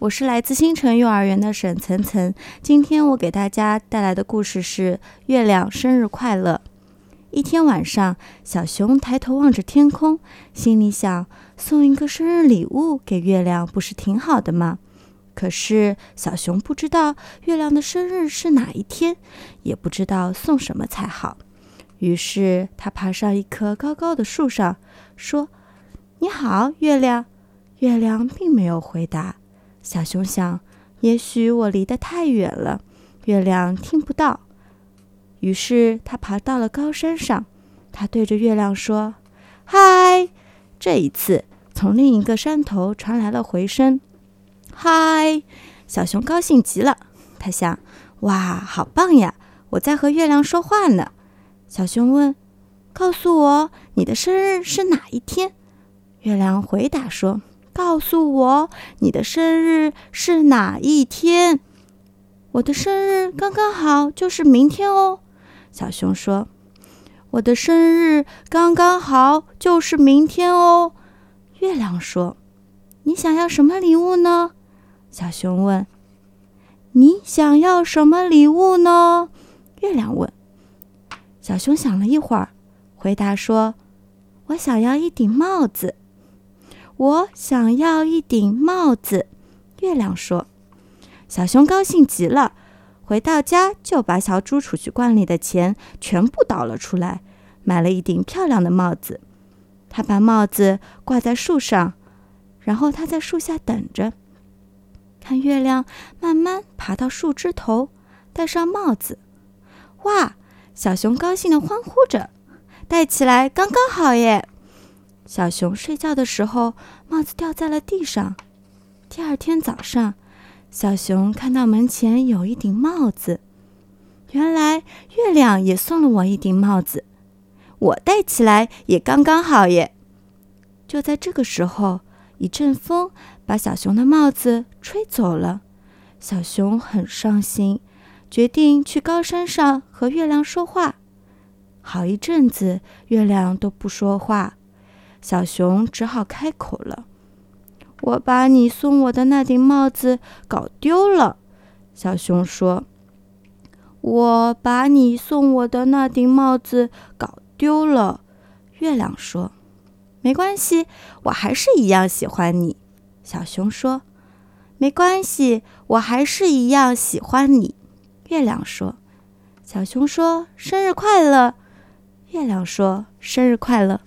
[0.00, 2.34] 我是来自星辰幼儿园的沈岑岑。
[2.62, 4.94] 今天我给大家带来的故事是
[5.26, 6.62] 《月亮生日快乐》。
[7.30, 10.18] 一天晚上，小熊抬头望着天空，
[10.54, 11.26] 心里想：
[11.58, 14.78] 送一个生日礼物给月亮，不是挺好的吗？
[15.34, 17.14] 可是小熊不知道
[17.44, 19.18] 月亮的生日是哪一天，
[19.64, 21.36] 也不知道送什么才好。
[21.98, 24.78] 于是他爬上一棵高高的树上，
[25.14, 25.50] 说
[26.20, 27.26] ：“你好，月亮。”
[27.80, 29.36] 月亮并没有回答。
[29.82, 30.60] 小熊想，
[31.00, 32.80] 也许我离得太远了，
[33.24, 34.40] 月亮听不到。
[35.40, 37.46] 于是他爬到了高山上，
[37.90, 39.14] 他对着月亮说
[39.64, 40.28] ：“嗨！”
[40.78, 44.00] 这一次，从另一个山头传来了回声
[44.74, 45.42] ：“嗨！”
[45.88, 46.98] 小熊高兴极了，
[47.38, 47.78] 他想
[48.20, 49.34] ：“哇，好棒呀！
[49.70, 51.12] 我在和月亮说话呢。”
[51.66, 52.36] 小熊问
[52.92, 55.52] ：“告诉我，你的生日是哪一天？”
[56.20, 57.40] 月亮回答说。
[57.72, 61.60] 告诉我你的生日是哪一天？
[62.52, 65.20] 我的生日刚刚好就是明天哦。
[65.70, 66.48] 小熊说
[67.30, 70.92] ：“我的生日刚刚好就是明天哦。”
[71.60, 72.36] 月亮说
[73.04, 74.50] ：“你想要什么礼物呢？”
[75.12, 75.86] 小熊问
[76.92, 79.28] ：“你想要什么礼物呢？”
[79.80, 80.32] 月亮问。
[81.40, 82.50] 小熊想了一会儿，
[82.96, 83.74] 回答说
[84.48, 85.94] ：“我想要一顶帽子。”
[87.00, 89.24] 我想要一顶帽子，
[89.80, 90.46] 月亮说。
[91.30, 92.52] 小熊高兴极了，
[93.02, 97.22] 回到家就把小猪储蓄罐里的钱全部倒了出来，
[97.64, 99.18] 买了一顶漂亮的帽子。
[99.88, 101.94] 他把帽子挂在树上，
[102.60, 104.12] 然后他在树下等着，
[105.20, 105.86] 看月亮
[106.20, 107.88] 慢慢爬到树枝头，
[108.34, 109.18] 戴上帽子。
[110.02, 110.36] 哇！
[110.74, 112.28] 小熊高兴地欢呼着，
[112.86, 114.46] 戴起来刚刚好耶！
[115.30, 116.74] 小熊睡觉的时候，
[117.08, 118.34] 帽子掉在了地上。
[119.08, 120.14] 第二天早上，
[120.72, 123.38] 小熊看到门前有一顶帽子。
[124.32, 124.78] 原来
[125.16, 127.04] 月亮也送了我一顶帽子，
[127.78, 129.94] 我戴起来也刚刚好耶。
[130.88, 132.00] 就在这个时候，
[132.38, 133.12] 一阵风
[133.46, 135.60] 把小熊的帽子吹走了。
[136.18, 137.78] 小熊很伤心，
[138.28, 140.96] 决定去高山上和月亮说话。
[141.80, 144.56] 好一阵子，月亮都不说话。
[145.20, 147.04] 小熊只好开口了
[148.02, 151.36] ：“我把你送我的那顶帽子搞丢了。”
[151.92, 152.84] 小熊说
[154.00, 158.22] ：“我把你送我的那顶帽子搞丢了。”
[158.78, 159.52] 月亮说
[160.22, 160.86] ：“没关系，
[161.24, 162.76] 我还是一样喜欢你。”
[163.22, 164.00] 小熊说
[164.78, 167.74] ：“没关系，我还是一样喜欢你。”
[168.30, 168.96] 月亮说
[169.62, 171.54] ：“小熊说生日快乐。”
[172.32, 174.00] 月亮说：“生日快乐。”